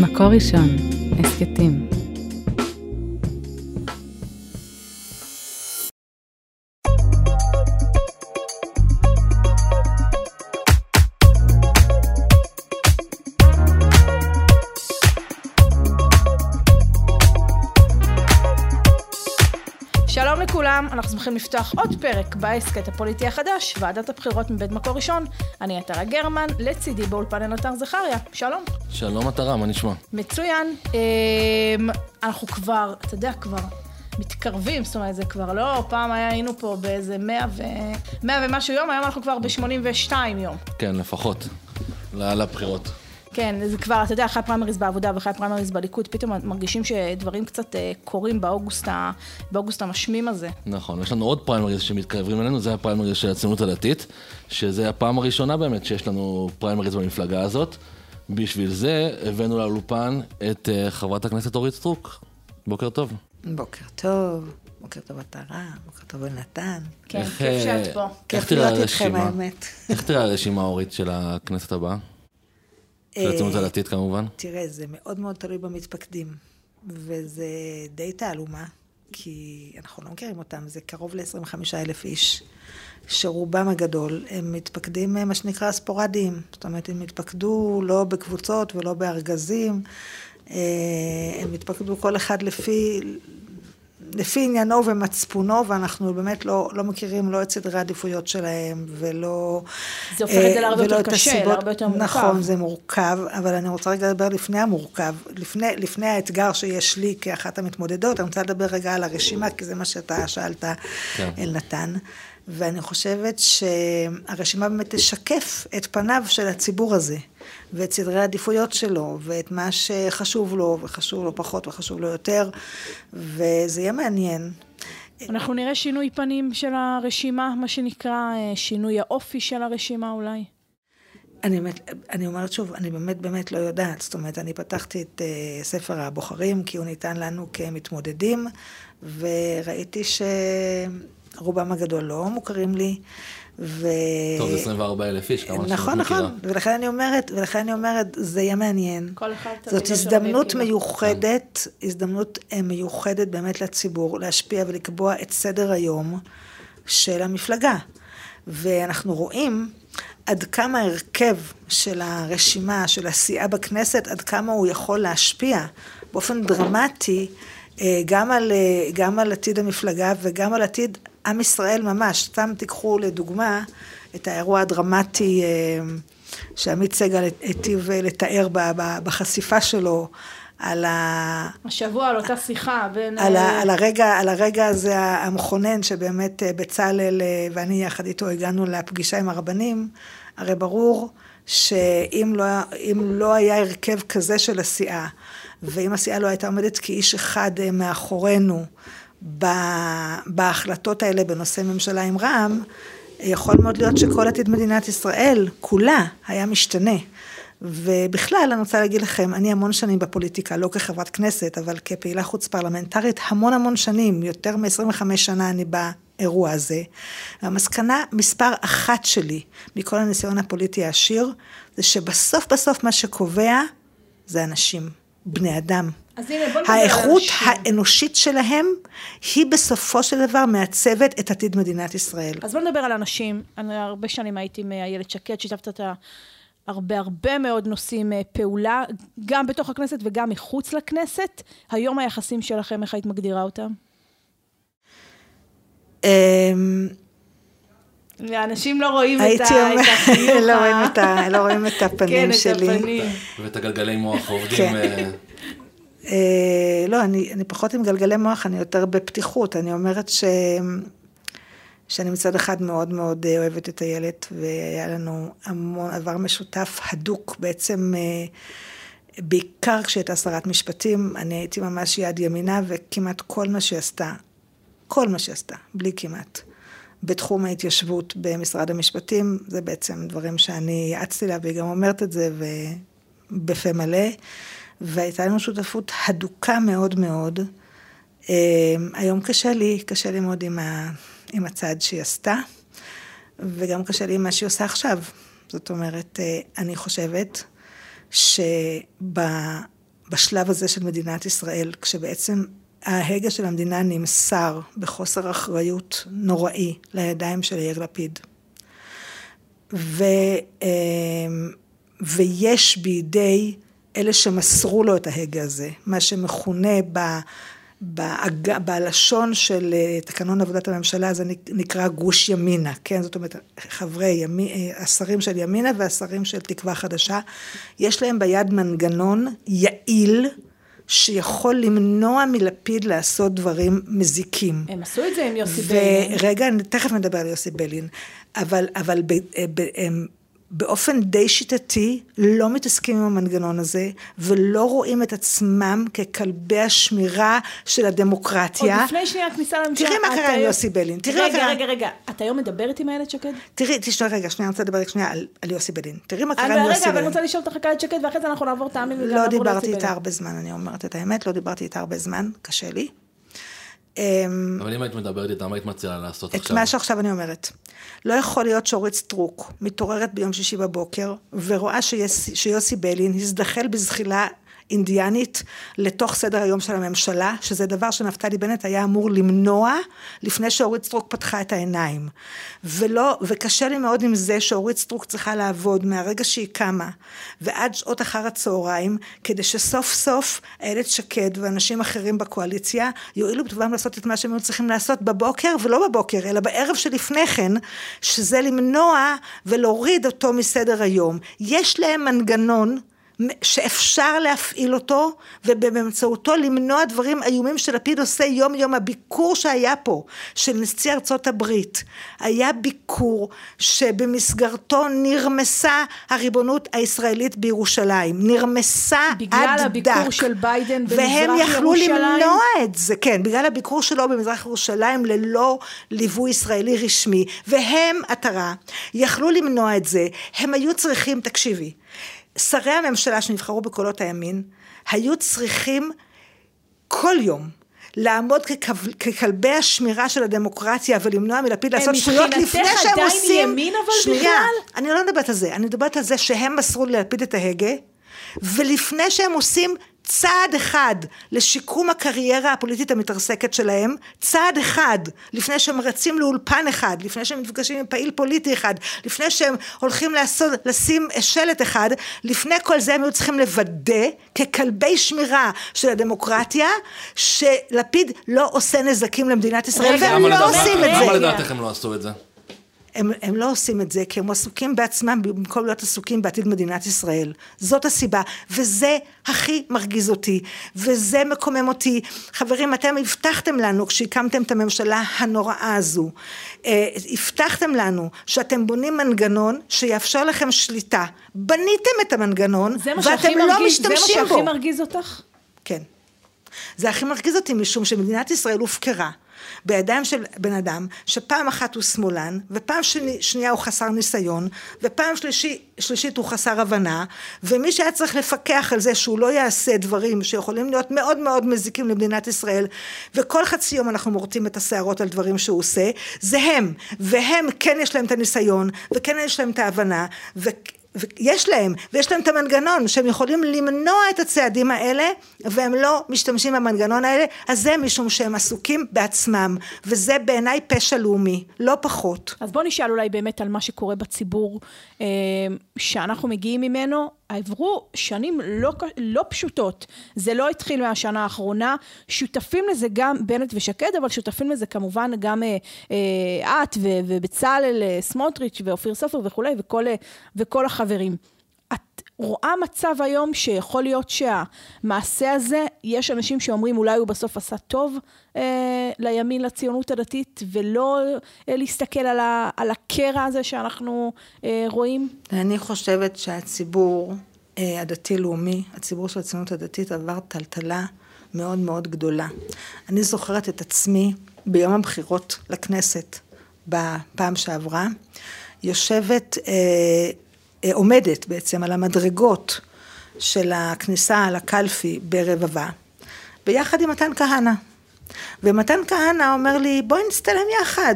[0.00, 0.68] מקור ראשון,
[1.18, 2.03] הסכתים.
[21.24, 25.24] שמחים לפתוח עוד פרק בהסכת הפוליטי החדש, ועדת הבחירות מבית מקור ראשון.
[25.60, 28.16] אני עטרה גרמן, לצידי באולפן ענתר זכריה.
[28.32, 28.64] שלום.
[28.90, 29.92] שלום עטרה, מה נשמע?
[30.12, 30.76] מצוין.
[30.94, 31.90] אמ,
[32.22, 33.56] אנחנו כבר, אתה יודע, כבר
[34.18, 37.62] מתקרבים, זאת אומרת, זה כבר לא, פעם היה, היינו פה באיזה 100 ו...
[38.22, 40.56] 100 ומשהו יום, היום אנחנו כבר ב-82 יום.
[40.78, 41.48] כן, לפחות.
[42.14, 42.88] לבחירות.
[43.34, 47.76] כן, זה כבר, אתה יודע, אחרי הפריימריז בעבודה ואחרי הפריימריז בליכוד, פתאום מרגישים שדברים קצת
[47.76, 49.10] אה, קורים באוגוסט, ה...
[49.52, 50.48] באוגוסט המשמים הזה.
[50.66, 54.06] נכון, יש לנו עוד פריימריז שמתקרבים אלינו, זה הפריימריז של הציונות הדתית,
[54.48, 57.76] שזה הפעם הראשונה באמת שיש לנו פריימריז במפלגה הזאת.
[58.30, 60.20] בשביל זה הבאנו לאולפן
[60.50, 62.24] את אה, חברת הכנסת אורית סטרוק.
[62.66, 63.12] בוקר טוב.
[63.44, 66.78] בוקר טוב, בוקר טוב עטרה, בוקר טוב יונתן.
[67.08, 68.04] כן, איך, כיף שאת אה, פה.
[68.32, 69.12] איך כיף להיות איתכם?
[69.16, 69.64] האמת.
[69.88, 71.96] איך תראה הרשימה האורית של הכנסת הבאה?
[73.14, 74.24] של הציונות אה, הדתית כמובן.
[74.36, 76.26] תראה, זה מאוד מאוד תלוי במתפקדים,
[76.86, 77.46] וזה
[77.94, 78.64] די תעלומה,
[79.12, 82.42] כי אנחנו לא מכירים אותם, זה קרוב ל-25 אלף איש,
[83.06, 86.40] שרובם הגדול הם מתפקדים, אה, מה שנקרא, ספורדיים.
[86.52, 89.82] זאת אומרת, הם התפקדו לא בקבוצות ולא בארגזים,
[90.50, 90.56] אה,
[91.38, 93.00] הם התפקדו כל אחד לפי...
[94.14, 99.62] לפי עניינו ומצפונו, ואנחנו באמת לא, לא מכירים לא את סדרי העדיפויות שלהם, ולא...
[100.16, 102.04] זה הופך את זה אה, להרבה יותר קשה, להרבה יותר מורכב.
[102.04, 107.14] נכון, זה מורכב, אבל אני רוצה רגע לדבר לפני המורכב, לפני, לפני האתגר שיש לי
[107.20, 110.64] כאחת המתמודדות, אני רוצה לדבר רגע על הרשימה, כי זה מה שאתה שאלת,
[111.16, 111.30] כן.
[111.38, 111.94] אלנתן.
[112.48, 117.16] ואני חושבת שהרשימה באמת תשקף את פניו של הציבור הזה,
[117.72, 122.50] ואת סדרי העדיפויות שלו, ואת מה שחשוב לו, וחשוב לו פחות וחשוב לו יותר,
[123.12, 124.52] וזה יהיה מעניין.
[125.28, 130.44] אנחנו נראה שינוי פנים של הרשימה, מה שנקרא אה, שינוי האופי של הרשימה אולי.
[131.44, 131.60] אני,
[132.10, 134.00] אני אומרת שוב, אני באמת באמת לא יודעת.
[134.00, 138.46] זאת אומרת, אני פתחתי את uh, ספר הבוחרים, כי הוא ניתן לנו כמתמודדים,
[139.18, 140.02] וראיתי
[141.34, 142.98] שרובם הגדול לא מוכרים לי.
[143.58, 143.88] ו...
[144.38, 146.20] טוב, זה 24 אלף איש, כמה את נכון, מכירה?
[146.20, 149.10] נכון, ולכן אני אומרת, ולכן אני אומרת, זה יהיה מעניין.
[149.14, 150.54] כל אחד זאת הזדמנות.
[150.54, 156.18] מיוחדת, הזדמנות אה, מיוחדת באמת לציבור, להשפיע ולקבוע את סדר היום
[156.86, 157.76] של המפלגה.
[158.46, 159.70] ואנחנו רואים
[160.26, 161.36] עד כמה ההרכב
[161.68, 165.66] של הרשימה, של הסיעה בכנסת, עד כמה הוא יכול להשפיע
[166.12, 167.28] באופן דרמטי
[167.80, 172.24] אה, גם על, אה, גם על עתיד המפלגה וגם על עתיד עם ישראל ממש.
[172.24, 173.62] סתם תיקחו לדוגמה
[174.14, 175.48] את האירוע הדרמטי אה,
[176.56, 178.48] שעמית סגל היטיב אה, לתאר
[179.02, 180.08] בחשיפה שלו
[180.58, 181.48] על ה...
[181.64, 183.18] השבוע על אותה שיחה בין...
[183.18, 188.06] על, אה, ה, על, הרגע, על הרגע הזה המכונן שבאמת אה, בצלאל אה, ואני יחד
[188.06, 189.88] איתו הגענו לפגישה עם הרבנים,
[190.36, 191.10] הרי ברור
[191.46, 192.44] שאם לא,
[192.94, 195.08] לא היה הרכב כזה של הסיעה,
[195.62, 198.64] ואם הסיעה לא הייתה עומדת כאיש אחד אה, מאחורינו
[200.26, 202.62] בהחלטות האלה בנושא ממשלה עם רע"מ,
[203.20, 206.96] יכול מאוד להיות שכל עתיד מדינת ישראל, כולה, היה משתנה.
[207.62, 212.48] ובכלל, אני רוצה להגיד לכם, אני המון שנים בפוליטיקה, לא כחברת כנסת, אבל כפעילה חוץ
[212.48, 216.82] פרלמנטרית, המון המון שנים, יותר מ-25 שנה אני באירוע הזה.
[217.42, 219.42] והמסקנה מספר אחת שלי
[219.76, 221.32] מכל הניסיון הפוליטי העשיר,
[221.76, 223.60] זה שבסוף בסוף מה שקובע
[224.26, 224.90] זה אנשים,
[225.26, 225.90] בני אדם.
[226.16, 227.48] אז הנה, בוא נדבר על האיכות אנשים.
[227.66, 228.66] האנושית שלהם,
[229.34, 232.34] היא בסופו של דבר מעצבת את עתיד מדינת ישראל.
[232.42, 233.42] אז בוא נדבר על אנשים.
[233.58, 235.92] אני הרבה שנים הייתי עם איילת שקד, שיתפת אותה
[236.66, 238.84] הרבה הרבה מאוד נושאים אה, פעולה,
[239.24, 241.42] גם בתוך הכנסת וגם מחוץ לכנסת.
[241.70, 243.70] היום היחסים שלכם, איך היית מגדירה אותם?
[246.04, 246.88] אמ,
[248.44, 251.82] אנשים לא רואים את ה- את החיוך לא ה- רואים את ה- לא רואים את
[251.82, 252.70] הפנים כן, שלי.
[252.70, 253.04] את הפנים.
[253.42, 254.74] ואת הגלגלי מוח עובדים...
[256.06, 259.56] אה, לא, אני, אני פחות עם גלגלי מוח, אני יותר בפתיחות.
[259.56, 260.24] אני אומרת ש...
[261.88, 267.36] שאני מצד אחד מאוד מאוד אה, אוהבת את איילת, והיה לנו המון עבר משותף הדוק,
[267.38, 268.26] בעצם אה,
[269.18, 274.12] בעיקר כשהייתה שרת משפטים, אני הייתי ממש יד ימינה, וכמעט כל מה שהיא עשתה,
[274.88, 276.40] כל מה שהיא עשתה, בלי כמעט,
[277.02, 282.30] בתחום ההתיישבות במשרד המשפטים, זה בעצם דברים שאני יעצתי לה, והיא גם אומרת את זה,
[283.30, 284.08] ובפה מלא.
[284.80, 287.40] והייתה לנו שותפות הדוקה מאוד מאוד.
[288.30, 290.90] אה, היום קשה לי, קשה לי מאוד עם, ה,
[291.32, 292.36] עם הצעד שהיא עשתה,
[293.38, 294.98] וגם קשה לי עם מה שהיא עושה עכשיו.
[295.48, 297.44] זאת אומרת, אה, אני חושבת
[300.08, 302.44] בשלב הזה של מדינת ישראל, כשבעצם
[302.84, 308.18] ההגה של המדינה נמסר בחוסר אחריות נוראי לידיים של יאיר לפיד.
[309.72, 310.04] ו,
[310.62, 311.50] אמ,
[312.00, 313.56] ויש בידי
[313.96, 316.98] אלה שמסרו לו את ההגה הזה, מה שמכונה ב...
[317.80, 318.58] בעג...
[318.64, 323.02] בלשון של אה, תקנון עבודת הממשלה זה נקרא גוש ימינה, כן?
[323.02, 324.52] זאת אומרת, חברי ימי...
[324.52, 327.20] אה, השרים של ימינה והשרים של תקווה חדשה,
[327.78, 330.28] יש להם ביד מנגנון יעיל,
[330.86, 334.64] שיכול למנוע מלפיד לעשות דברים מזיקים.
[334.68, 336.18] הם עשו את זה עם יוסי בלין.
[336.20, 337.88] ורגע, תכף נדבר על יוסי בלין,
[338.36, 340.06] אבל, אבל ב, אה, ב, הם
[340.56, 347.86] באופן די שיטתי לא מתעסקים עם המנגנון הזה, ולא רואים את עצמם ככלבי השמירה של
[347.86, 348.76] הדמוקרטיה.
[348.76, 349.88] עוד לפני שנייה הכניסה לממשלה.
[349.88, 350.98] תראי מה קרה עם יוסי בלין.
[350.98, 351.88] תראי רגע, רגע, רגע, רגע.
[352.10, 353.32] את היום מדברת עם איילת שקד?
[353.54, 355.96] תראי, תשמעי רגע, שנייה, אני רוצה לדבר שנייה על, על יוסי בלין.
[356.06, 356.80] תראי מה קרה עם יוסי בלין.
[356.80, 359.16] רגע, אבל אני רוצה לשאול אותך על איילת שקד, ואחרי זה אנחנו נעבור תאמין וגם
[359.16, 362.70] לא דיברתי איתה הרבה זמן, אני אומרת את האמת, לא דיברתי איתה הרבה זמן, קשה
[362.70, 362.88] לי.
[363.98, 366.56] אמ, אבל אם היית מדברת איתה, מה היית מציעה לעשות עכשיו?
[366.56, 367.50] את מה שעכשיו אני אומרת.
[368.04, 371.82] לא יכול להיות שאורית סטרוק מתעוררת ביום שישי בבוקר, ורואה
[372.34, 374.26] שיוסי בלין הזדחל בזחילה
[374.70, 375.42] אינדיאנית
[375.78, 379.74] לתוך סדר היום של הממשלה, שזה דבר שנפתלי בנט היה אמור למנוע
[380.22, 382.08] לפני שאורית סטרוק פתחה את העיניים.
[382.64, 386.90] ולא, וקשה לי מאוד עם זה שאורית סטרוק צריכה לעבוד מהרגע שהיא קמה
[387.40, 393.98] ועד שעות אחר הצהריים, כדי שסוף סוף איילת שקד ואנשים אחרים בקואליציה יואילו בטובם לעשות
[393.98, 397.52] את מה שהם היו צריכים לעשות בבוקר, ולא בבוקר, אלא בערב שלפני כן,
[398.00, 399.14] שזה למנוע
[399.46, 401.18] ולהוריד אותו מסדר היום.
[401.40, 402.78] יש להם מנגנון
[403.42, 405.12] שאפשר להפעיל אותו
[405.44, 408.74] ובאמצעותו למנוע דברים איומים שלפיד עושה יום יום.
[408.74, 411.84] הביקור שהיה פה של נשיא ארצות הברית
[412.20, 413.28] היה ביקור
[413.58, 418.16] שבמסגרתו נרמסה הריבונות הישראלית בירושלים.
[418.26, 419.26] נרמסה עד דק.
[419.26, 421.30] בגלל הביקור של ביידן במזרח ירושלים?
[421.30, 425.58] והם יכלו למנוע את זה, כן, בגלל הביקור שלו במזרח ירושלים ללא
[425.90, 427.24] ליווי ישראלי רשמי.
[427.46, 428.54] והם, עטרה,
[428.94, 430.06] יכלו למנוע את זה.
[430.38, 431.72] הם היו צריכים, תקשיבי,
[432.38, 434.42] שרי הממשלה שנבחרו בקולות הימין,
[434.90, 435.90] היו צריכים
[436.88, 437.48] כל יום
[437.96, 443.00] לעמוד ככל, ככלבי השמירה של הדמוקרטיה ולמנוע מלפיד לעשות שטויות לפני שהם עושים...
[443.00, 444.76] מבחינתך עדיין ימין אבל שנייה, בכלל?
[444.76, 447.72] אני לא מדברת על זה, אני מדברת על זה שהם מסרו ללפיד את ההגה,
[448.42, 449.74] ולפני שהם עושים
[450.06, 450.94] צעד אחד
[451.32, 454.98] לשיקום הקריירה הפוליטית המתרסקת שלהם, צעד אחד
[455.32, 458.74] לפני שהם רצים לאולפן אחד, לפני שהם נפגשים עם פעיל פוליטי אחד,
[459.04, 461.90] לפני שהם הולכים לעשות, לשים שלט אחד,
[462.24, 464.04] לפני כל זה הם היו צריכים לוודא
[464.34, 466.68] ככלבי שמירה של הדמוקרטיה,
[467.14, 471.04] שלפיד לא עושה נזקים למדינת ישראל, והם לא עושים את זה.
[471.04, 472.10] למה לדעתך הם לא עשו את זה?
[472.94, 476.86] הם, הם לא עושים את זה כי הם עסוקים בעצמם במקום להיות עסוקים בעתיד מדינת
[476.86, 477.32] ישראל.
[477.58, 480.40] זאת הסיבה, וזה הכי מרגיז אותי,
[480.76, 482.00] וזה מקומם אותי.
[482.32, 486.10] חברים, אתם הבטחתם לנו כשהקמתם את הממשלה הנוראה הזו,
[486.66, 491.04] אה, הבטחתם לנו שאתם בונים מנגנון שיאפשר לכם שליטה.
[491.34, 494.04] בניתם את המנגנון, ואתם לא מרגיז, משתמשים בו.
[494.04, 495.20] זה מה שהכי מרגיז אותך?
[495.64, 495.82] כן.
[496.76, 499.10] זה הכי מרגיז אותי משום שמדינת ישראל הופקרה.
[499.64, 504.48] בידיים של בן אדם שפעם אחת הוא שמאלן ופעם שני, שנייה הוא חסר ניסיון
[504.82, 507.04] ופעם שלישי, שלישית הוא חסר הבנה
[507.42, 511.88] ומי שהיה צריך לפקח על זה שהוא לא יעשה דברים שיכולים להיות מאוד מאוד מזיקים
[511.88, 512.66] למדינת ישראל
[513.14, 515.90] וכל חצי יום אנחנו מורטים את השערות על דברים שהוא עושה
[516.20, 516.72] זה הם.
[517.00, 520.06] והם כן יש להם את הניסיון וכן יש להם את ההבנה
[520.36, 520.50] ו...
[520.94, 525.04] ויש להם, ויש להם את המנגנון שהם יכולים למנוע את הצעדים האלה
[525.40, 531.44] והם לא משתמשים במנגנון האלה, אז זה משום שהם עסוקים בעצמם וזה בעיניי פשע לאומי,
[531.60, 532.34] לא פחות.
[532.40, 534.60] אז בוא נשאל אולי באמת על מה שקורה בציבור
[535.00, 535.06] אה,
[535.78, 539.86] שאנחנו מגיעים ממנו, עברו שנים לא, לא פשוטות,
[540.16, 541.76] זה לא התחיל מהשנה האחרונה,
[542.08, 545.56] שותפים לזה גם בנט ושקד, אבל שותפים לזה כמובן גם אה,
[545.90, 549.94] אה, את ובצלאל אה, סמוטריץ' ואופיר סופר וכולי וכל, אה,
[550.36, 551.33] וכל החברים.
[551.74, 557.58] את רואה מצב היום שיכול להיות שהמעשה הזה, יש אנשים שאומרים אולי הוא בסוף עשה
[557.58, 557.96] טוב
[558.36, 561.00] אה, לימין, לציונות הדתית, ולא
[561.48, 564.12] אה, להסתכל על, ה, על הקרע הזה שאנחנו
[564.44, 565.08] אה, רואים?
[565.32, 567.14] אני חושבת שהציבור
[567.58, 570.84] אה, הדתי-לאומי, הציבור של הציונות הדתית עבר טלטלה
[571.34, 572.28] מאוד מאוד גדולה.
[572.88, 574.14] אני זוכרת את עצמי
[574.46, 576.18] ביום הבחירות לכנסת
[576.68, 577.86] בפעם שעברה,
[578.62, 580.10] יושבת אה,
[580.72, 582.60] עומדת בעצם על המדרגות
[583.18, 585.68] של הכניסה לקלפי ברבבה,
[586.46, 587.50] ביחד עם מתן כהנא.
[588.42, 590.94] ומתן כהנא אומר לי, בואי נצטלם יחד.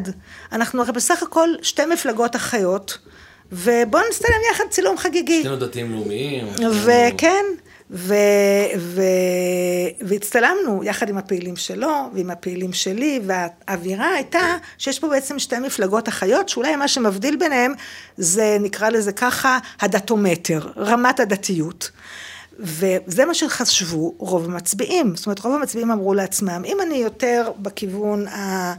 [0.52, 2.98] אנחנו הרי בסך הכל שתי מפלגות אחיות,
[3.52, 5.42] ובואי נצטלם יחד צילום חגיגי.
[5.42, 6.46] שנינו דתיים לאומיים.
[6.84, 8.14] וכן, ו, ו,
[10.00, 16.08] והצטלמנו יחד עם הפעילים שלו ועם הפעילים שלי, והאווירה הייתה שיש פה בעצם שתי מפלגות
[16.08, 17.72] אחיות, שאולי מה שמבדיל ביניהם
[18.16, 21.90] זה, נקרא לזה ככה, הדתומטר, רמת הדתיות.
[22.58, 25.16] וזה מה שחשבו רוב המצביעים.
[25.16, 28.74] זאת אומרת, רוב המצביעים אמרו לעצמם, אם אני יותר בכיוון ה...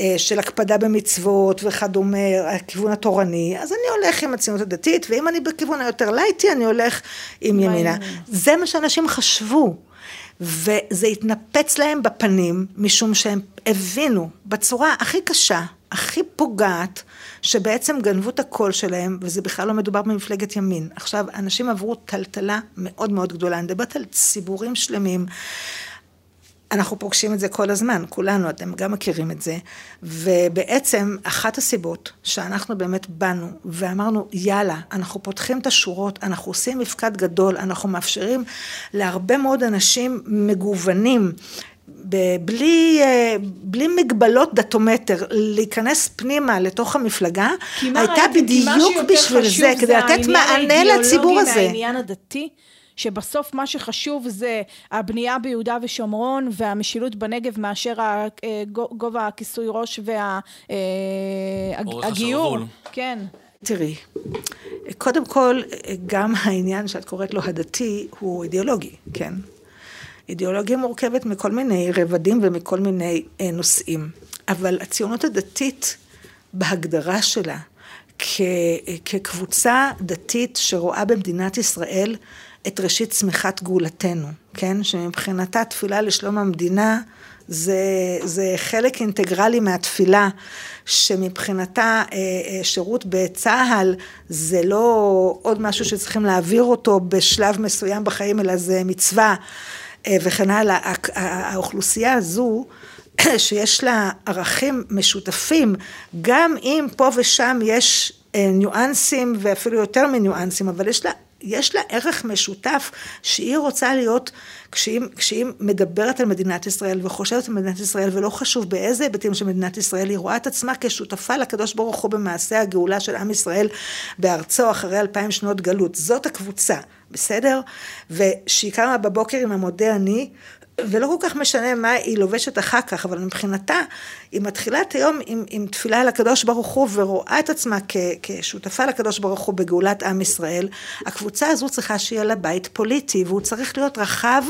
[0.00, 5.40] אה, של הקפדה במצוות וכדומה, הכיוון התורני, אז אני הולך עם הציונות הדתית, ואם אני
[5.40, 7.00] בכיוון היותר לייטי, אני הולך
[7.40, 7.96] עם ימינה.
[8.26, 9.76] זה מה שאנשים חשבו.
[10.40, 15.62] וזה התנפץ להם בפנים, משום שהם הבינו בצורה הכי קשה,
[15.94, 17.02] הכי פוגעת,
[17.42, 20.88] שבעצם גנבו את הקול שלהם, וזה בכלל לא מדובר במפלגת ימין.
[20.96, 25.26] עכשיו, אנשים עברו טלטלה מאוד מאוד גדולה, אני מדברת על ציבורים שלמים.
[26.72, 29.58] אנחנו פוגשים את זה כל הזמן, כולנו, אתם גם מכירים את זה.
[30.02, 37.16] ובעצם, אחת הסיבות שאנחנו באמת באנו ואמרנו, יאללה, אנחנו פותחים את השורות, אנחנו עושים מפקד
[37.16, 38.44] גדול, אנחנו מאפשרים
[38.94, 41.32] להרבה מאוד אנשים מגוונים.
[42.40, 47.48] בלי, אה, בלי מגבלות דתומטר, להיכנס פנימה לתוך המפלגה,
[47.82, 51.54] הייתה בדיוק בשביל זה, כדי לתת מענה לציבור הזה.
[51.54, 52.48] מהעניין הדתי,
[52.96, 58.26] שבסוף מה שחשוב זה הבנייה ביהודה ושומרון והמשילות בנגב מאשר אה,
[58.72, 60.00] גובה הכיסוי ראש
[61.88, 62.58] והגיור.
[62.92, 63.18] כן.
[63.64, 63.94] תראי,
[64.98, 65.62] קודם כל,
[66.06, 69.34] גם העניין שאת קוראת לו הדתי הוא אידיאולוגי, כן?
[70.28, 74.08] אידיאולוגיה מורכבת מכל מיני רבדים ומכל מיני אה, נושאים.
[74.48, 75.96] אבל הציונות הדתית,
[76.52, 77.58] בהגדרה שלה,
[78.18, 78.40] כ,
[79.04, 82.16] כקבוצה דתית שרואה במדינת ישראל
[82.66, 84.82] את ראשית צמיחת גאולתנו, כן?
[84.82, 87.00] שמבחינתה תפילה לשלום המדינה
[87.48, 90.28] זה, זה חלק אינטגרלי מהתפילה,
[90.86, 93.94] שמבחינתה אה, אה, שירות בצה"ל
[94.28, 99.34] זה לא עוד משהו שצריכים להעביר אותו בשלב מסוים בחיים, אלא זה מצווה.
[100.06, 102.66] אה, וכן הלאה, האוכלוסייה הזו
[103.38, 105.74] שיש לה ערכים משותפים,
[106.22, 111.10] גם אם פה ושם יש אה, ניואנסים ואפילו יותר מניואנסים, אבל יש לה,
[111.44, 112.90] יש לה ערך משותף
[113.22, 114.30] שהיא רוצה להיות,
[114.72, 119.44] כשהיא, כשהיא מדברת על מדינת ישראל וחושבת על מדינת ישראל ולא חשוב באיזה היבטים של
[119.44, 123.68] מדינת ישראל, היא רואה את עצמה כשותפה לקדוש ברוך הוא במעשה הגאולה של עם ישראל
[124.18, 125.94] בארצו אחרי אלפיים שנות גלות.
[125.94, 126.76] זאת הקבוצה.
[127.10, 127.60] בסדר?
[128.10, 130.30] ושהיא קמה בבוקר עם המודה אני,
[130.80, 133.80] ולא כל כך משנה מה היא לובשת אחר כך, אבל מבחינתה,
[134.32, 138.84] היא מתחילה את היום עם, עם תפילה לקדוש ברוך הוא, ורואה את עצמה כ, כשותפה
[138.84, 140.68] לקדוש ברוך הוא בגאולת עם ישראל.
[141.06, 144.42] הקבוצה הזו צריכה שיהיה לה בית פוליטי, והוא צריך להיות רחב,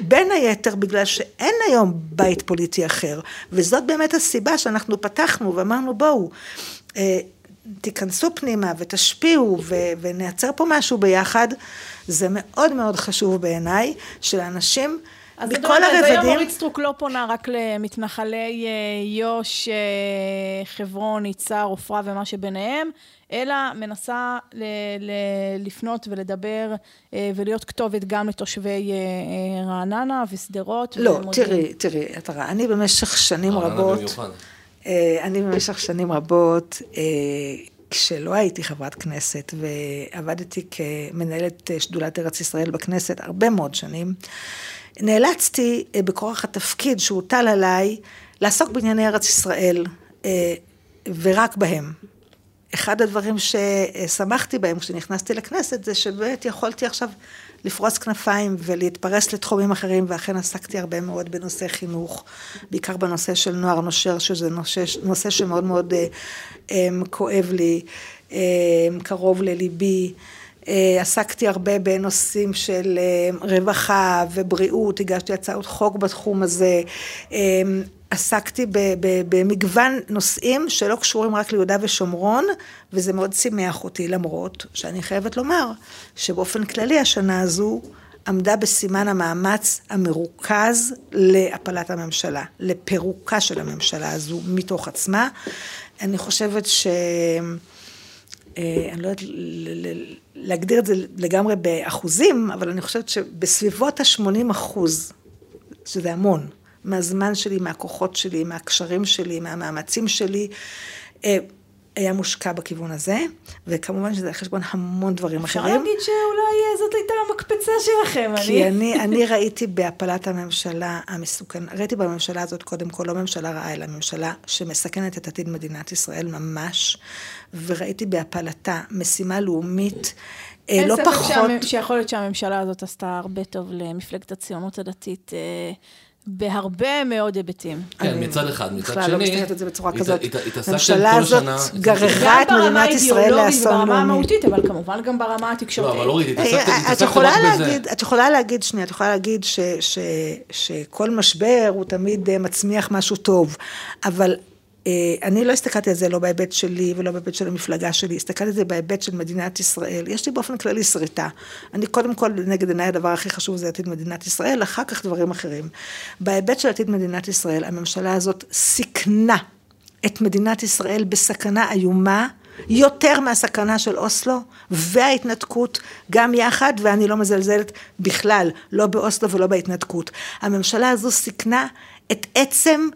[0.00, 3.20] בין היתר בגלל שאין היום בית פוליטי אחר.
[3.52, 6.30] וזאת באמת הסיבה שאנחנו פתחנו ואמרנו, בואו,
[6.96, 7.18] אה,
[7.80, 11.48] תיכנסו פנימה ותשפיעו ו- ונייצר פה משהו ביחד,
[12.08, 15.00] זה מאוד מאוד חשוב בעיניי, שלאנשים
[15.44, 16.04] מכל הרבדים...
[16.04, 19.74] אז היום אורית סטרוק לא פונה רק למתנחלי אה, יו"ש, אה,
[20.64, 22.90] חברון, יצהר, עופרה ומה שביניהם,
[23.32, 24.64] אלא מנסה ל-
[25.00, 26.74] ל- לפנות ולדבר
[27.14, 28.92] אה, ולהיות כתובת גם לתושבי
[29.66, 30.96] רעננה ושדרות.
[30.96, 34.16] לא, תראי, תראי, את רואה, אני במשך שנים רבות...
[34.86, 37.02] אה, אני במשך שנים רבות, אה,
[37.90, 44.14] כשלא הייתי חברת כנסת ועבדתי כמנהלת שדולת ארץ ישראל בכנסת הרבה מאוד שנים,
[45.00, 47.96] נאלצתי אה, בכורח התפקיד שהוטל עליי
[48.40, 49.86] לעסוק בענייני ארץ ישראל
[51.22, 51.92] ורק בהם.
[52.74, 57.08] אחד הדברים ששמחתי בהם כשנכנסתי לכנסת זה שבאמת יכולתי עכשיו
[57.64, 62.24] לפרוס כנפיים ולהתפרס לתחומים אחרים, ואכן עסקתי הרבה מאוד בנושא חינוך,
[62.70, 66.06] בעיקר בנושא של נוער נושר, שזה נושא, נושא שמאוד מאוד אה,
[66.70, 67.82] אה, כואב לי,
[68.32, 68.38] אה,
[69.02, 70.12] קרוב לליבי.
[70.68, 76.82] אה, עסקתי הרבה בנושאים של אה, רווחה ובריאות, הגשתי הצעות חוק בתחום הזה.
[77.32, 77.38] אה,
[78.10, 78.66] עסקתי
[79.28, 82.46] במגוון נושאים שלא קשורים רק ליהודה ושומרון,
[82.92, 85.70] וזה מאוד שימח אותי, למרות שאני חייבת לומר
[86.16, 87.80] שבאופן כללי השנה הזו
[88.28, 95.28] עמדה בסימן המאמץ המרוכז להפלת הממשלה, לפירוקה של הממשלה הזו מתוך עצמה.
[96.00, 96.86] אני חושבת ש...
[98.58, 99.28] אה, אני לא יודעת
[100.36, 105.12] להגדיר את זה לגמרי באחוזים, אבל אני חושבת שבסביבות ה-80 אחוז,
[105.84, 106.46] שזה המון,
[106.84, 110.48] מהזמן שלי, מהכוחות שלי, מהקשרים שלי, מהמאמצים שלי,
[111.24, 111.38] אה,
[111.96, 113.18] היה מושקע בכיוון הזה,
[113.66, 115.74] וכמובן שזה על חשבון המון דברים אפשר אחרים.
[115.74, 118.46] אפשר להגיד שאולי אה, זאת הייתה המקפצה שלכם, אני...
[118.46, 123.72] כי אני, אני ראיתי בהפלת הממשלה המסוכנת, ראיתי בממשלה הזאת קודם כל לא ממשלה רעה,
[123.72, 126.98] אלא ממשלה שמסכנת את עתיד מדינת ישראל ממש,
[127.66, 130.14] וראיתי בהפלתה משימה לאומית
[130.70, 131.30] אה, לא פחות...
[131.30, 135.32] אין ספק שיכול להיות שהממשלה הזאת עשתה הרבה טוב למפלגת הציונות הדתית.
[136.26, 137.82] אה, בהרבה מאוד היבטים.
[137.98, 139.02] כן, מצד אחד, מצד שני...
[139.02, 140.20] בכלל לא מסתכלת את זה בצורה כזאת.
[140.66, 144.00] הממשלה הזאת גררה את מדינת ישראל וברמה לאסון לאומי.
[144.00, 146.00] המהותית, אבל כמובן גם ברמה לא, התקשורתית.
[146.00, 147.64] אבל אורית, התעסקתם אה, את התעסקתם יכולה רק בזה.
[147.66, 149.98] להגיד, את יכולה להגיד, שנייה, את יכולה להגיד ש, ש,
[150.50, 153.56] שכל משבר הוא תמיד אה, מצמיח משהו טוב,
[154.04, 154.55] אבל אה,
[155.22, 158.56] אני לא הסתכלתי על זה לא בהיבט שלי ולא בהיבט של המפלגה שלי, הסתכלתי על
[158.56, 160.04] זה בהיבט של מדינת ישראל.
[160.08, 161.28] יש לי באופן כללי שריטה.
[161.74, 165.30] אני קודם כל, נגד עיניי הדבר הכי חשוב זה עתיד מדינת ישראל, אחר כך דברים
[165.30, 165.68] אחרים.
[166.20, 169.36] בהיבט של עתיד מדינת ישראל, הממשלה הזאת סיכנה
[170.06, 172.28] את מדינת ישראל בסכנה איומה,
[172.68, 174.40] יותר מהסכנה של אוסלו
[174.70, 180.10] וההתנתקות, גם יחד, ואני לא מזלזלת בכלל, לא באוסלו ולא בהתנתקות.
[180.40, 181.66] הממשלה הזו סיכנה
[182.12, 182.88] את עצם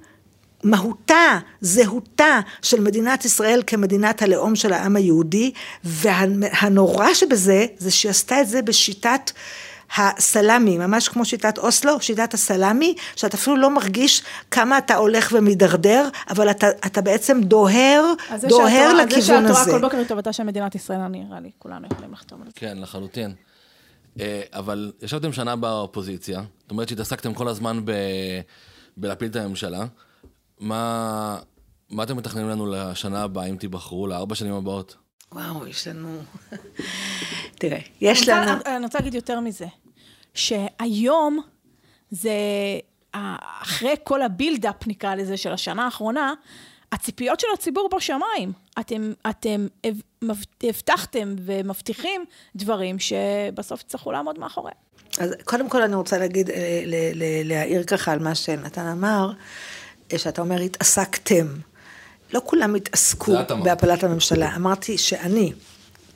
[0.65, 5.53] מהותה, זהותה של מדינת ישראל כמדינת הלאום של העם היהודי,
[5.85, 9.31] והנורא שבזה, זה שהיא עשתה את זה בשיטת
[9.97, 16.09] הסלאמי, ממש כמו שיטת אוסלו, שיטת הסלאמי, שאתה אפילו לא מרגיש כמה אתה הולך ומידרדר,
[16.31, 19.71] אבל אתה, אתה בעצם דוהר, אז דוהר שאת רואה- לכיוון זה שאת רואה הזה.
[19.71, 22.53] כל בוקר את טובתה של מדינת ישראל, נראה לי, כולנו יכולים לחתום על זה.
[22.55, 23.35] כן, לחלוטין.
[24.21, 27.93] אה, אבל ישבתם שנה באופוזיציה, זאת אומרת שהתעסקתם כל הזמן ב...
[28.97, 29.85] בלהפיל את הממשלה.
[30.61, 31.39] מה...
[31.91, 34.97] מה אתם מתכננים לנו לשנה הבאה, אם תיבחרו, לארבע שנים הבאות?
[35.33, 36.19] וואו, יש לנו...
[37.59, 38.77] תראה, יש אני רוצה- לנו...
[38.77, 39.67] אני רוצה להגיד יותר מזה,
[40.35, 41.41] שהיום
[42.11, 42.33] זה,
[43.63, 46.35] אחרי כל הבילדאפ נקרא לזה של השנה האחרונה,
[46.93, 48.53] הציפיות של הציבור בשמיים.
[48.81, 49.67] אתם, אתם
[50.63, 52.25] הבטחתם ומבטיחים
[52.57, 54.77] דברים שבסוף יצטרכו לעמוד מאחוריהם.
[55.19, 56.83] אז קודם כל אני רוצה להגיד, אה,
[57.45, 59.33] להעיר ככה על מה שנתן אמר,
[60.19, 61.47] שאתה אומר, התעסקתם.
[62.35, 63.33] לא כולם התעסקו.
[63.65, 64.57] בהפלת הממשלה.
[64.57, 65.53] אמרתי שאני,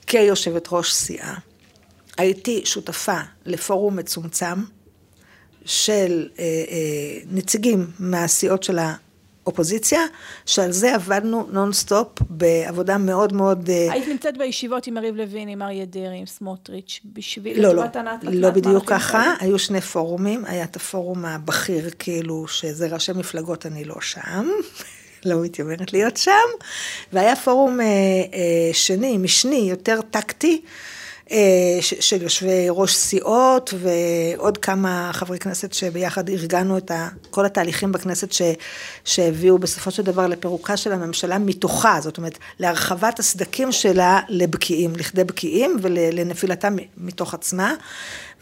[0.07, 1.35] כיושבת ראש סיעה,
[2.19, 4.65] הייתי שותפה לפורום מצומצם
[5.65, 8.79] של אה, אה, נציגים מהסיעות של
[9.47, 10.01] האופוזיציה,
[10.47, 13.71] שעל זה עבדנו נונסטופ בעבודה מאוד מאוד...
[13.71, 17.63] אה, היית נמצאת בישיבות עם יריב לוין, עם אריה דרעי, עם סמוטריץ', בשביל...
[17.63, 17.85] לא, לא,
[18.23, 19.35] לא בדיוק ככה?
[19.41, 24.49] היו שני פורומים, היה את הפורום הבכיר, כאילו, שזה ראשי מפלגות, אני לא שם,
[25.25, 26.31] לא מתיימרת להיות שם,
[27.13, 30.63] והיה פורום אה, אה, שני, משני, יותר טקטי,
[31.81, 36.91] של יושבי ראש סיעות ועוד כמה חברי כנסת שביחד ארגנו את
[37.31, 38.43] כל התהליכים בכנסת ש,
[39.05, 45.25] שהביאו בסופו של דבר לפירוקה של הממשלה מתוכה, זאת אומרת להרחבת הסדקים שלה לבקיעים, לכדי
[45.25, 47.75] בקיעים ולנפילתה מתוך עצמה.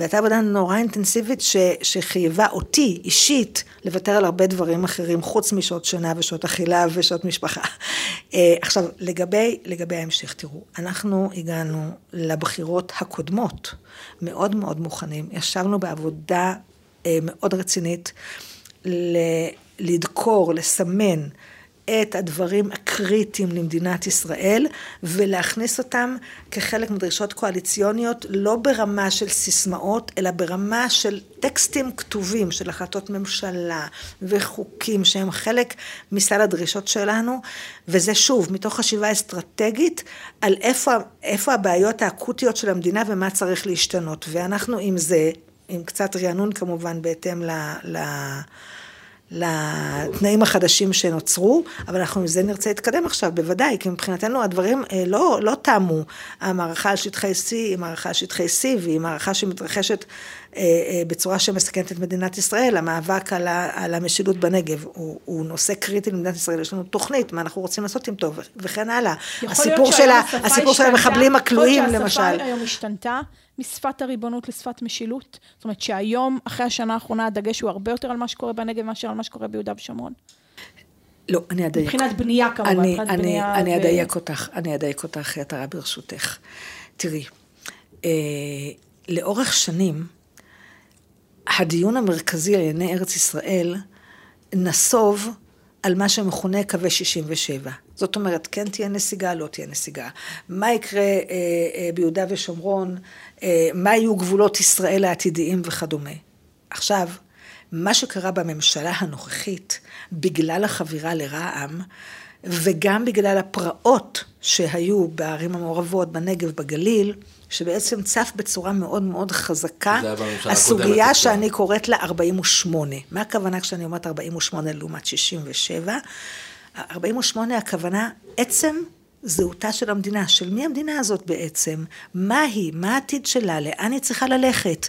[0.00, 5.84] והייתה עבודה נורא אינטנסיבית ש, שחייבה אותי אישית לוותר על הרבה דברים אחרים חוץ משעות
[5.84, 7.60] שינה ושעות אכילה ושעות משפחה.
[8.34, 13.74] אה, עכשיו לגבי, לגבי ההמשך, תראו, אנחנו הגענו לבחירות הקודמות
[14.22, 16.54] מאוד מאוד מוכנים, ישבנו בעבודה
[17.06, 18.12] אה, מאוד רצינית
[19.78, 21.28] לדקור, לסמן
[21.84, 24.66] את הדברים הקריטיים למדינת ישראל
[25.02, 26.16] ולהכניס אותם
[26.50, 33.86] כחלק מדרישות קואליציוניות, לא ברמה של סיסמאות, אלא ברמה של טקסטים כתובים של החלטות ממשלה
[34.22, 35.74] וחוקים שהם חלק
[36.12, 37.40] מסל הדרישות שלנו,
[37.88, 40.04] וזה שוב, מתוך חשיבה אסטרטגית
[40.40, 40.92] על איפה,
[41.22, 44.26] איפה הבעיות האקוטיות של המדינה ומה צריך להשתנות.
[44.28, 45.30] ואנחנו עם זה,
[45.68, 47.50] עם קצת רענון כמובן בהתאם ל...
[47.84, 47.98] ל
[49.32, 55.04] לתנאים החדשים שנוצרו, אבל אנחנו עם זה נרצה להתקדם עכשיו, בוודאי, כי מבחינתנו הדברים אה,
[55.06, 56.02] לא, לא תמו.
[56.40, 60.04] המערכה על שטחי C היא מערכה על שטחי C, והיא מערכה שמתרחשת
[60.56, 62.76] אה, אה, בצורה שמסכנת את מדינת ישראל.
[62.76, 67.32] המאבק על, ה, על המשילות בנגב הוא, הוא נושא קריטי למדינת ישראל, יש לנו תוכנית,
[67.32, 69.14] מה אנחנו רוצים לעשות עם טוב, וכן הלאה.
[69.42, 70.10] הסיפור של,
[70.44, 72.20] הסיפור של המחבלים הכלואים, יכול להיות למשל.
[72.20, 73.20] שהשפה היום השתנתה
[73.58, 75.38] משפת הריבונות לשפת משילות?
[75.56, 79.08] זאת אומרת שהיום, אחרי השנה האחרונה, הדגש הוא הרבה יותר על מה שקורה בנגב מאשר
[79.08, 80.12] על מה שקורה ביהודה ושומרון.
[81.28, 81.86] לא, אני אדייק.
[81.86, 86.38] מבחינת בנייה כמובן, אני, אני, בנייה אני ו- אדייק אותך, אני אדייק אותך, יתרה ברשותך.
[86.96, 87.24] תראי,
[88.04, 88.10] אה,
[89.08, 90.06] לאורך שנים,
[91.46, 93.76] הדיון המרכזי על ענייני ארץ ישראל
[94.54, 95.28] נסוב
[95.82, 97.70] על מה שמכונה קווי 67.
[98.02, 100.08] זאת אומרת, כן תהיה נסיגה, לא תהיה נסיגה.
[100.48, 101.16] מה יקרה אה,
[101.74, 102.98] אה, ביהודה ושומרון,
[103.42, 106.10] אה, מה יהיו גבולות ישראל העתידיים וכדומה.
[106.70, 107.08] עכשיו,
[107.72, 109.80] מה שקרה בממשלה הנוכחית,
[110.12, 111.80] בגלל החבירה לרע"מ,
[112.44, 117.14] וגם בגלל הפרעות שהיו בערים המעורבות, בנגב, בגליל,
[117.48, 120.00] שבעצם צף בצורה מאוד מאוד חזקה,
[120.44, 122.96] הסוגיה שאני קוראת לה 48.
[123.10, 125.98] מה הכוונה כשאני אומרת 48 לעומת 67?
[126.76, 128.76] 48 הכוונה עצם
[129.22, 134.00] זהותה של המדינה, של מי המדינה הזאת בעצם, מה היא, מה העתיד שלה, לאן היא
[134.00, 134.86] צריכה ללכת.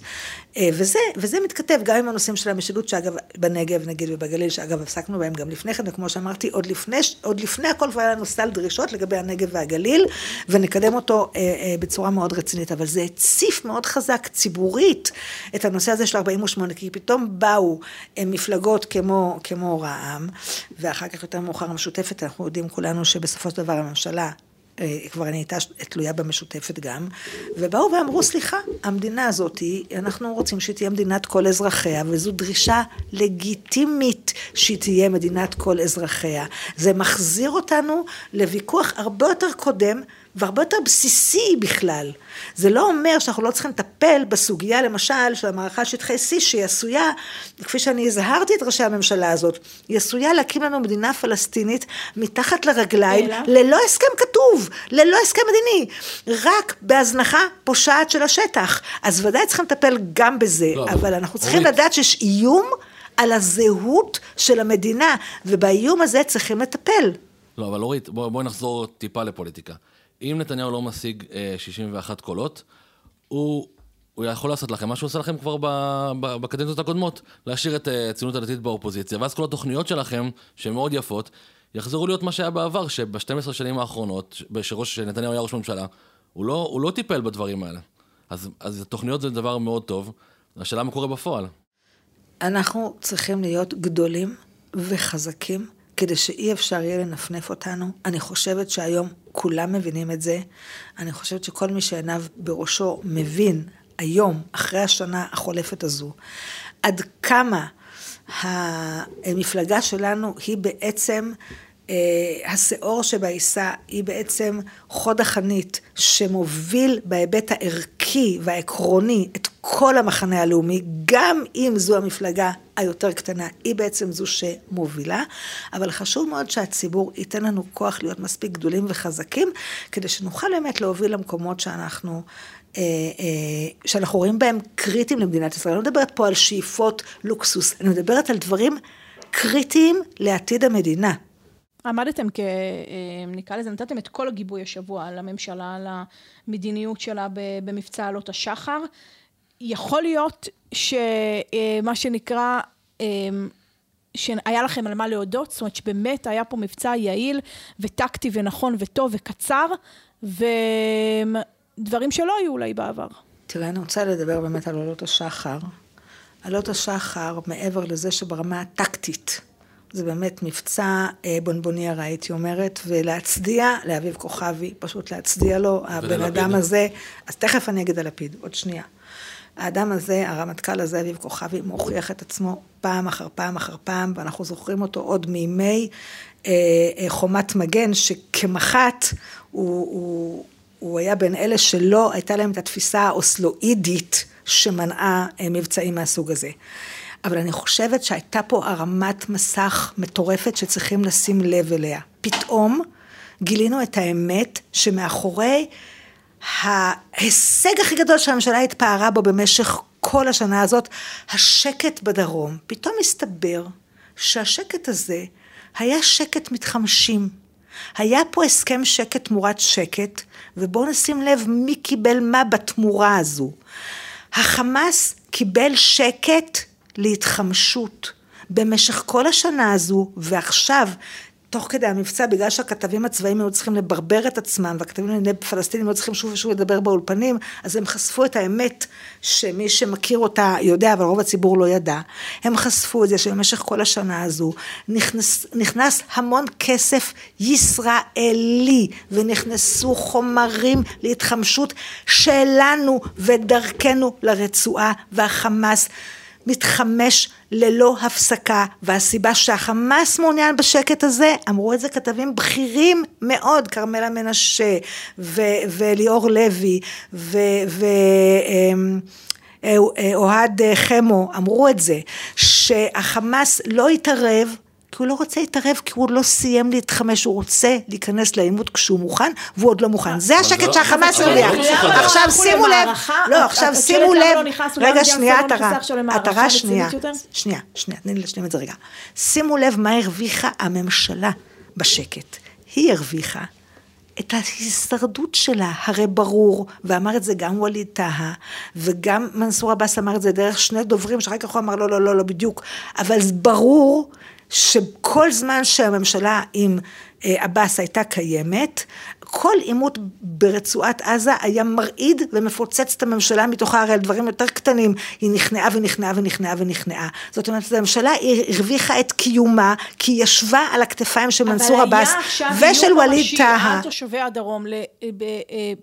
[0.58, 5.20] אה, וזה, וזה מתכתב גם עם הנושאים של המשילות, שאגב, בנגב נגיד ובגליל, שאגב עסקנו
[5.20, 8.50] בהם גם לפני כן, וכמו שאמרתי, עוד לפני, עוד לפני הכל כבר היה לנו סל
[8.50, 10.06] דרישות לגבי הנגב והגליל,
[10.50, 15.12] ונקדם אותו אה, אה, בצורה מאוד רצינית, אבל זה הציף מאוד חזק ציבורית
[15.56, 17.80] את הנושא הזה של 48, כי פתאום באו
[18.18, 20.28] אה, מפלגות כמו, כמו רע"מ,
[20.80, 24.23] ואחר כך יותר מאוחר המשותפת, אנחנו יודעים כולנו שבסופו של דבר הממשלה
[24.80, 25.58] אה, כבר נהייתה
[25.90, 27.08] תלויה במשותפת גם,
[27.58, 29.64] ובאו ואמרו, סליחה, המדינה הזאת,
[29.96, 36.46] אנחנו רוצים שהיא תהיה מדינת כל אזרחיה, וזו דרישה לגיטימית שהיא תהיה מדינת כל אזרחיה.
[36.78, 40.02] זה מחזיר אותנו לוויכוח הרבה יותר קודם.
[40.36, 42.12] והרבה יותר בסיסי בכלל.
[42.56, 47.12] זה לא אומר שאנחנו לא צריכים לטפל בסוגיה, למשל, של המערכה שטחי C, שהיא עשויה,
[47.64, 53.26] כפי שאני הזהרתי את ראשי הממשלה הזאת, היא עשויה להקים לנו מדינה פלסטינית מתחת לרגליים,
[53.26, 53.36] אלא?
[53.48, 55.92] ללא הסכם כתוב, ללא הסכם מדיני,
[56.44, 58.82] רק בהזנחה פושעת של השטח.
[59.02, 61.74] אז ודאי צריכים לטפל גם בזה, לא, אבל אנחנו צריכים אורית.
[61.74, 62.66] לדעת שיש איום
[63.18, 65.16] על הזהות של המדינה,
[65.46, 67.12] ובאיום הזה צריכים לטפל.
[67.58, 69.74] לא, אבל אורית, בואי בוא נחזור טיפה לפוליטיקה.
[70.24, 72.64] אם נתניהו לא משיג אה, 61 קולות,
[73.28, 73.68] הוא,
[74.16, 75.58] הוא יכול לעשות לכם מה שהוא עושה לכם כבר
[76.20, 81.30] בקדנציות הקודמות, להשאיר את אה, הציונות הדתית באופוזיציה, ואז כל התוכניות שלכם, שהן מאוד יפות,
[81.76, 85.86] יחזרו להיות מה שהיה בעבר, שב-12 שנים האחרונות, שראש, היה ראש ממשלה,
[86.34, 87.80] הוא לא, הוא לא טיפל בדברים האלה.
[88.30, 90.12] אז, אז התוכניות זה דבר מאוד טוב,
[90.58, 91.48] השאלה מה קורה בפועל.
[92.42, 94.36] אנחנו צריכים להיות גדולים
[94.76, 97.92] וחזקים, כדי שאי אפשר יהיה לנפנף אותנו.
[98.06, 100.40] אני חושבת שהיום כולם מבינים את זה.
[101.00, 103.64] אני חושבת שכל מי שעיניו בראשו מבין
[103.98, 106.12] היום, אחרי השנה החולפת הזו,
[106.84, 107.68] עד כמה
[109.24, 111.32] המפלגה שלנו היא בעצם
[111.90, 111.96] אה,
[112.46, 121.44] השאור שבעיסה היא בעצם חוד החנית שמוביל בהיבט הערכי והעקרוני את כל המחנה הלאומי, גם
[121.56, 125.24] אם זו המפלגה היותר קטנה, היא בעצם זו שמובילה,
[125.74, 129.52] אבל חשוב מאוד שהציבור ייתן לנו כוח להיות מספיק גדולים וחזקים,
[129.92, 132.22] כדי שנוכל באמת להוביל למקומות שאנחנו...
[132.78, 132.82] אה,
[133.20, 135.76] אה, שאנחנו רואים בהם קריטיים למדינת ישראל.
[135.76, 138.78] אני לא מדברת פה על שאיפות לוקסוס, אני מדברת על דברים
[139.32, 141.14] קריטיים לעתיד המדינה.
[141.86, 142.40] עמדתם כ...
[142.40, 142.46] אה,
[143.28, 145.78] נקרא לזה, נתתם את כל הגיבוי השבוע לממשלה,
[146.48, 147.28] למדיניות שלה
[147.64, 148.80] במבצע עלות השחר.
[149.66, 152.60] יכול להיות שמה שנקרא,
[153.02, 153.06] אה,
[154.18, 157.40] שהיה לכם על מה להודות, זאת אומרת שבאמת היה פה מבצע יעיל
[157.80, 159.66] וטקטי ונכון וטוב וקצר,
[160.24, 163.08] ודברים שלא היו אולי בעבר.
[163.48, 165.58] תראה, אני רוצה לדבר באמת על עולות השחר.
[166.46, 169.42] עולות השחר, מעבר לזה שברמה הטקטית,
[169.94, 176.22] זה באמת מבצע אה, בונבוניירה, הייתי אומרת, ולהצדיע לאביב כוכבי, פשוט להצדיע לו, הבן.
[176.22, 176.88] אדם הזה,
[177.28, 178.84] אז תכף אני אגיד על לפיד, עוד שנייה.
[179.58, 184.46] האדם הזה, הרמטכ"ל הזה, אביב כוכבי, מוכיח את עצמו פעם אחר פעם אחר פעם, ואנחנו
[184.46, 185.90] זוכרים אותו עוד מימי
[186.46, 186.52] אה,
[186.98, 189.06] אה, חומת מגן, שכמח"ט
[189.52, 190.46] הוא, הוא,
[190.80, 196.50] הוא היה בין אלה שלא הייתה להם את התפיסה האוסלואידית שמנעה אה, מבצעים מהסוג הזה.
[197.26, 202.00] אבל אני חושבת שהייתה פה הרמת מסך מטורפת שצריכים לשים לב אליה.
[202.22, 202.82] פתאום
[203.44, 205.68] גילינו את האמת שמאחורי
[206.62, 210.90] ההישג הכי גדול שהממשלה התפארה בו במשך כל השנה הזאת,
[211.30, 212.58] השקט בדרום.
[212.68, 213.66] פתאום הסתבר
[214.16, 215.26] שהשקט הזה
[215.78, 217.30] היה שקט מתחמשים.
[217.98, 220.22] היה פה הסכם שקט תמורת שקט,
[220.58, 223.52] ובואו נשים לב מי קיבל מה בתמורה הזו.
[224.34, 226.60] החמאס קיבל שקט
[226.98, 228.12] להתחמשות
[228.50, 230.90] במשך כל השנה הזו, ועכשיו,
[231.54, 235.96] תוך כדי המבצע, בגלל שהכתבים הצבאיים היו צריכים לברבר את עצמם, והכתבים לענייני פלסטינים היו
[235.96, 238.86] צריכים שוב ושוב לדבר באולפנים, אז הם חשפו את האמת
[239.22, 242.00] שמי שמכיר אותה יודע, אבל רוב הציבור לא ידע.
[242.44, 244.54] הם חשפו את זה שבמשך כל השנה הזו
[244.88, 251.74] נכנס, נכנס המון כסף ישראלי, ונכנסו חומרים להתחמשות
[252.06, 255.90] שלנו ודרכנו לרצועה, והחמאס
[256.48, 264.10] מתחמש ללא הפסקה, והסיבה שהחמאס מעוניין בשקט הזה, אמרו את זה כתבים בכירים מאוד, כרמלה
[264.10, 264.78] מנשה
[265.20, 266.80] ו- וליאור לוי
[269.64, 272.00] ואוהד חמו, אמרו את זה,
[272.36, 274.56] שהחמאס לא התערב
[274.94, 279.00] כי הוא לא רוצה להתערב, כי הוא לא סיים להתחמש, הוא רוצה להיכנס לעימות כשהוא
[279.00, 280.20] מוכן, והוא עוד לא מוכן.
[280.20, 281.52] זה השקט לא- שהחמאס הרוויח.
[281.84, 281.90] לא.
[281.90, 282.88] עכשיו שימו לב,
[283.28, 284.38] לא, עכשיו שימו לב,
[284.78, 285.78] לא רגע, שנייה, לא עטרה,
[286.10, 286.90] עטרה שנייה?
[287.32, 288.74] שנייה, שנייה, תני לי להשלים את זה רגע.
[289.16, 291.32] שימו לב מה הרוויחה הממשלה
[291.78, 292.38] בשקט.
[292.76, 293.44] היא הרוויחה
[294.20, 298.32] את ההישרדות שלה, הרי ברור, ואמר את זה גם ווליד טאהא,
[298.76, 302.02] וגם מנסור עבאס אמר את זה דרך שני דוברים, שאחר כך הוא אמר לא, לא,
[302.02, 302.64] לא, לא בדיוק,
[303.00, 304.12] אבל ברור
[304.54, 306.80] שכל זמן שהממשלה עם
[307.26, 308.84] אה, עבאס הייתה קיימת,
[309.36, 314.94] כל עימות ברצועת עזה היה מרעיד ומפוצץ את הממשלה מתוכה, הרי על דברים יותר קטנים,
[315.22, 317.08] היא נכנעה ונכנעה ונכנעה ונכנעה.
[317.32, 318.12] זאת אומרת, הממשלה
[318.50, 322.86] הרוויחה את קיומה, כי היא ישבה על הכתפיים של מנסור עבאס אבל היה עכשיו ושל
[322.86, 323.76] איום ווליד ממשי טאהא.
[323.76, 324.84] על תושבי הדרום אה,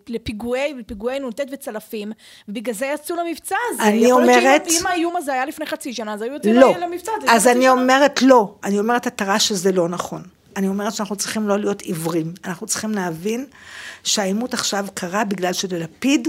[0.08, 2.12] לפיגועי, לפיגועי נ"ט וצלפים,
[2.48, 3.82] ובגלל זה יצאו למבצע הזה.
[3.82, 6.54] אני יכול להיות אומרת- שאם אם האיום הזה היה לפני חצי שנה, אז היו יוצאים
[6.54, 6.74] לא.
[6.80, 7.32] למבצע הזה.
[7.32, 7.68] אז אני.
[7.68, 8.54] אומרת לא.
[8.64, 10.22] אני אומרת עטרה שזה לא נכון.
[10.56, 12.34] אני אומרת שאנחנו צריכים לא להיות עיוורים.
[12.44, 13.46] אנחנו צריכים להבין
[14.04, 16.28] שהעימות עכשיו קרה בגלל שללפיד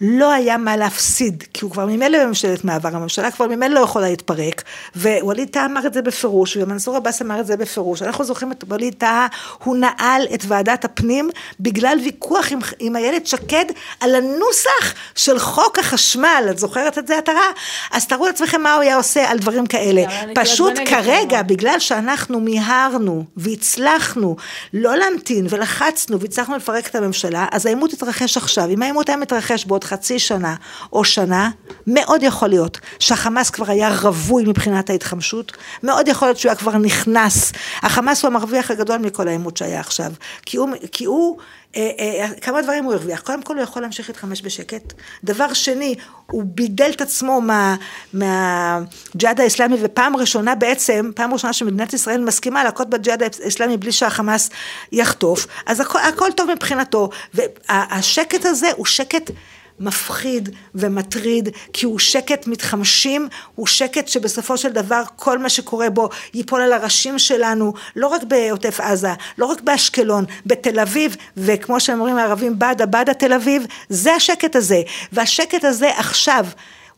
[0.00, 4.08] לא היה מה להפסיד, כי הוא כבר ממילא בממשלת מעבר, הממשלה כבר ממילא לא יכולה
[4.08, 4.62] להתפרק,
[4.96, 8.02] ווליד טאה אמר את זה בפירוש, ומנסור עבאס אמר את זה בפירוש.
[8.02, 9.26] אנחנו זוכרים את ווליד טאה,
[9.64, 13.64] הוא נעל את ועדת הפנים בגלל ויכוח עם, עם איילת שקד
[14.00, 17.46] על הנוסח של חוק החשמל, את זוכרת את זה, עטרה?
[17.90, 20.02] אז תארו לעצמכם מה הוא היה עושה על דברים כאלה.
[20.34, 21.42] פשוט כרגע.
[21.42, 24.36] בגלל שאנחנו מיהרנו והצלחנו
[24.74, 28.70] לא להמתין ולחצנו והצלחנו לפרק את הממשלה, אז העימות התרחש עכשיו.
[28.70, 30.54] אם העימות היה מתרחש בעוד חצי שנה
[30.92, 31.50] או שנה,
[31.86, 36.78] מאוד יכול להיות שהחמאס כבר היה רווי מבחינת ההתחמשות, מאוד יכול להיות שהוא היה כבר
[36.78, 37.52] נכנס.
[37.82, 40.12] החמאס הוא המרוויח הגדול מכל העימות שהיה עכשיו.
[40.46, 41.38] כי הוא, כי הוא
[41.76, 43.20] אה, אה, כמה דברים הוא הרוויח.
[43.20, 44.92] קודם כל הוא יכול להמשיך להתחמש בשקט.
[45.24, 45.94] דבר שני,
[46.26, 47.76] הוא בידל את עצמו מה,
[48.12, 54.50] מהג'יהאד האסלאמי, ופעם ראשונה בעצם, פעם ראשונה שמדינת ישראל מסכימה להכות בג'יהאד האסלאמי בלי שהחמאס
[54.92, 57.10] יחטוף, אז הכל, הכל טוב מבחינתו.
[57.34, 59.30] והשקט הזה הוא שקט...
[59.80, 66.08] מפחיד ומטריד, כי הוא שקט מתחמשים, הוא שקט שבסופו של דבר כל מה שקורה בו
[66.34, 72.16] ייפול על הראשים שלנו, לא רק בעוטף עזה, לא רק באשקלון, בתל אביב, וכמו שאומרים
[72.16, 74.82] הערבים, בדה בדה תל אביב, זה השקט הזה.
[75.12, 76.46] והשקט הזה עכשיו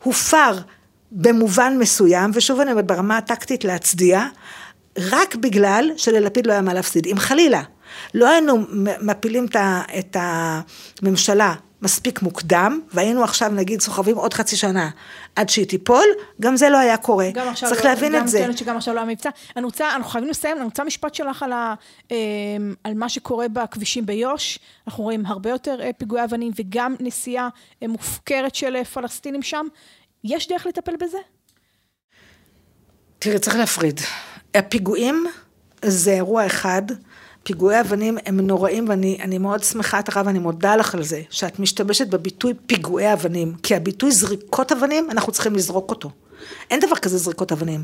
[0.03, 0.59] הופר
[1.13, 4.27] במובן מסוים, ושוב אני אומרת ברמה הטקטית להצדיע,
[4.99, 7.07] רק בגלל שללפיד לא היה מה להפסיד.
[7.07, 7.63] אם חלילה
[8.15, 8.67] לא היינו
[9.01, 9.47] מפילים
[9.99, 14.91] את הממשלה מספיק מוקדם, והיינו עכשיו נגיד סוחבים עוד חצי שנה
[15.37, 16.05] עד שהיא תיפול,
[16.41, 17.31] גם זה לא היה קורה.
[17.35, 18.39] גם עכשיו צריך לא, להבין גם את זה.
[18.39, 19.31] טוענת שגם עכשיו לא היה מבצע.
[19.57, 21.75] אני רוצה, אנחנו חייבים לסיים, אני רוצה משפט שלך על, ה,
[22.13, 22.17] אה,
[22.85, 24.59] על מה שקורה בכבישים ביו"ש.
[24.87, 27.49] אנחנו רואים הרבה יותר אה, פיגועי אבנים וגם נסיעה
[27.83, 29.67] אה, מופקרת של אה, פלסטינים שם.
[30.25, 31.19] יש דרך לטפל בזה?
[33.19, 34.01] תראי, צריך להפריד.
[34.55, 35.27] הפיגועים
[35.85, 36.83] זה אירוע אחד,
[37.43, 41.23] פיגועי אבנים הם נוראים, ואני אני מאוד שמחה, את הרב, ואני מודה לך על זה,
[41.31, 46.11] שאת משתמשת בביטוי פיגועי אבנים, כי הביטוי זריקות אבנים, אנחנו צריכים לזרוק אותו.
[46.71, 47.83] אין דבר כזה זריקות אבנים.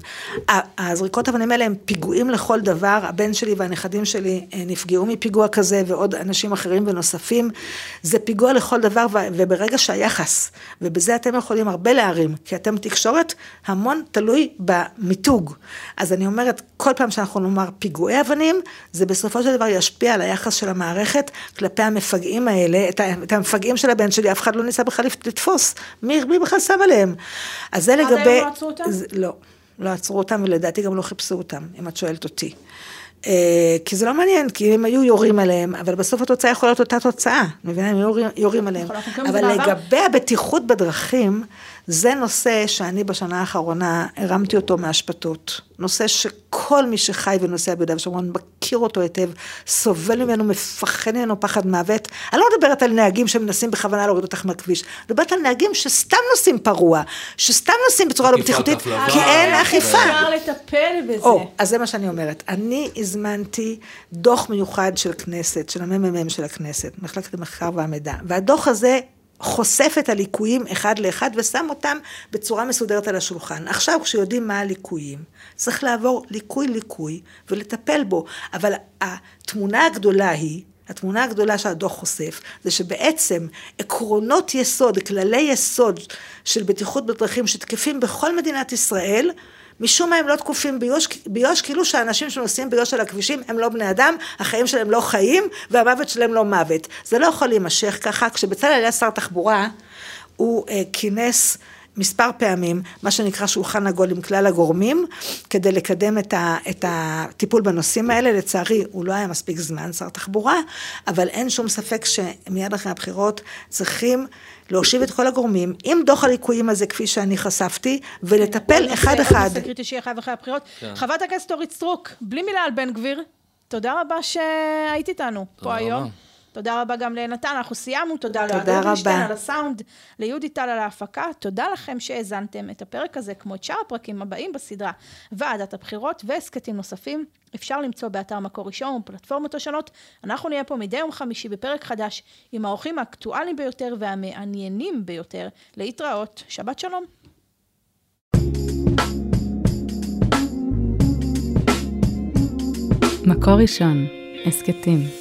[0.79, 5.83] הזריקות אבנים האלה הם פיגועים לכל דבר, הבן שלי והנכדים שלי אה, נפגעו מפיגוע כזה,
[5.87, 7.51] ועוד אנשים אחרים ונוספים.
[8.03, 10.51] זה פיגוע לכל דבר, וברגע שהיחס,
[10.83, 13.35] ובזה אתם יכולים הרבה להרים, כי אתם תקשורת,
[13.67, 15.55] המון תלוי במיתוג.
[15.97, 18.61] אז אני אומרת, כל פעם שאנחנו נאמר פיגועי אבנים,
[18.93, 23.91] זה בסופו של דבר ישפיע על היחס של המערכת כלפי המפגעים האלה, את, המפגעים של
[23.91, 25.75] הבן שלי, אף אחד לא ניסה בכלל לתפוס.
[26.03, 27.15] מי, מי בכלל שם עליהם?
[27.73, 28.41] אז זה לגבי...
[28.49, 28.85] לא עצרו אותם?
[28.91, 29.33] זה- לא,
[29.79, 32.55] לא עצרו אותם, ולדעתי גם לא חיפשו אותם, אם את שואלת אותי.
[33.27, 33.33] אה,
[33.85, 37.01] כי זה לא מעניין, כי הם היו יורים עליהם, אבל בסוף התוצאה יכולה להיות אותה
[37.01, 37.89] תוצאה, מבינה?
[37.91, 38.89] הם יורים, יורים עליהם.
[39.29, 41.45] אבל לגבי הבטיחות בדרכים,
[41.89, 45.61] זה נושא שאני בשנה האחרונה הרמתי אותו מהשפטות.
[45.79, 49.31] נושא שכל מי שחי ונוסע ביהודה ושומרון מכיר אותו היטב,
[49.67, 52.09] סובל ממנו, מפחד ממנו פחד מוות.
[52.33, 56.17] אני לא מדברת על נהגים שמנסים בכוונה להוריד אותך מהכביש, אני מדברת על נהגים שסתם
[56.31, 57.03] נוסעים פרוע,
[57.37, 58.83] שסתם נוסעים בצורה לא בטיחותית.
[58.83, 59.99] כי אין אה, אכיפה.
[59.99, 61.25] אפשר לטפל בזה.
[61.25, 62.43] או, אז זה מה שאני אומרת.
[62.49, 63.79] אני הזמנתי
[64.13, 69.01] דוח מיוחד של כנסת, של הממ"מ של הכנסת, מחלקת המחקר והמידע, והדוח הזה
[69.41, 71.99] חושף את הליקויים אחד לאחד ושם אותם
[72.33, 73.69] בצורה מסודרת על השולחן.
[73.69, 75.19] עכשיו, כשיודעים מה הליקויים,
[75.57, 77.21] צריך לעבור ליקוי-ליקוי
[77.51, 78.25] ולטפל בו.
[78.55, 83.47] אבל התמונה הגדולה היא, התמונה הגדולה שהדוח חושף, זה שבעצם
[83.79, 86.01] עקרונות יסוד, כללי יסוד
[86.45, 89.31] של בטיחות בדרכים שתקפים בכל מדינת ישראל,
[89.81, 93.69] משום מה הם לא תקופים ביו"ש, ביו"ש כאילו שהאנשים שנוסעים ביו"ש על הכבישים הם לא
[93.69, 96.89] בני אדם, החיים שלהם לא חיים והמוות שלהם לא מוות.
[97.05, 98.31] זה לא יכול להימשך ככה.
[98.31, 99.69] כשבצלאל היה שר תחבורה,
[100.37, 101.59] הוא אה, כינס
[101.99, 105.07] מספר פעמים, מה שנקרא שולחן עגול עם כלל הגורמים,
[105.51, 108.33] כדי לקדם את, ה, את הטיפול בנושאים האלה.
[108.33, 110.61] לצערי, הוא לא היה מספיק זמן, שר תחבורה,
[111.07, 114.27] אבל אין שום ספק שמיד אחרי הבחירות צריכים
[114.71, 119.51] להושיב את כל הגורמים עם דוח הליקויים הזה, כפי שאני חשפתי, ולטפל אחד-אחד.
[119.53, 120.63] זה קריטי שיהיה חייב אחרי הבחירות.
[120.95, 123.23] חברת הכנסת אורית סטרוק, בלי מילה על בן גביר,
[123.69, 126.28] תודה רבה שהיית איתנו פה היום.
[126.53, 129.83] תודה רבה גם לנתן, אנחנו סיימנו, תודה לאוהד אדלשטיין על הסאונד,
[130.19, 134.53] ליהודי טל על ההפקה, תודה לכם שהאזנתם את הפרק הזה, כמו את שאר הפרקים הבאים
[134.53, 134.93] בסדרה,
[135.33, 139.91] ועדת הבחירות והסכתים נוספים, אפשר למצוא באתר מקור ראשון ובפלטפורמות השונות.
[140.25, 146.43] אנחנו נהיה פה מדי יום חמישי בפרק חדש, עם האורחים האקטואליים ביותר והמעניינים ביותר, להתראות,
[146.49, 147.05] שבת שלום.
[153.27, 154.07] מקור ראשון,
[154.47, 155.18] הסכתים.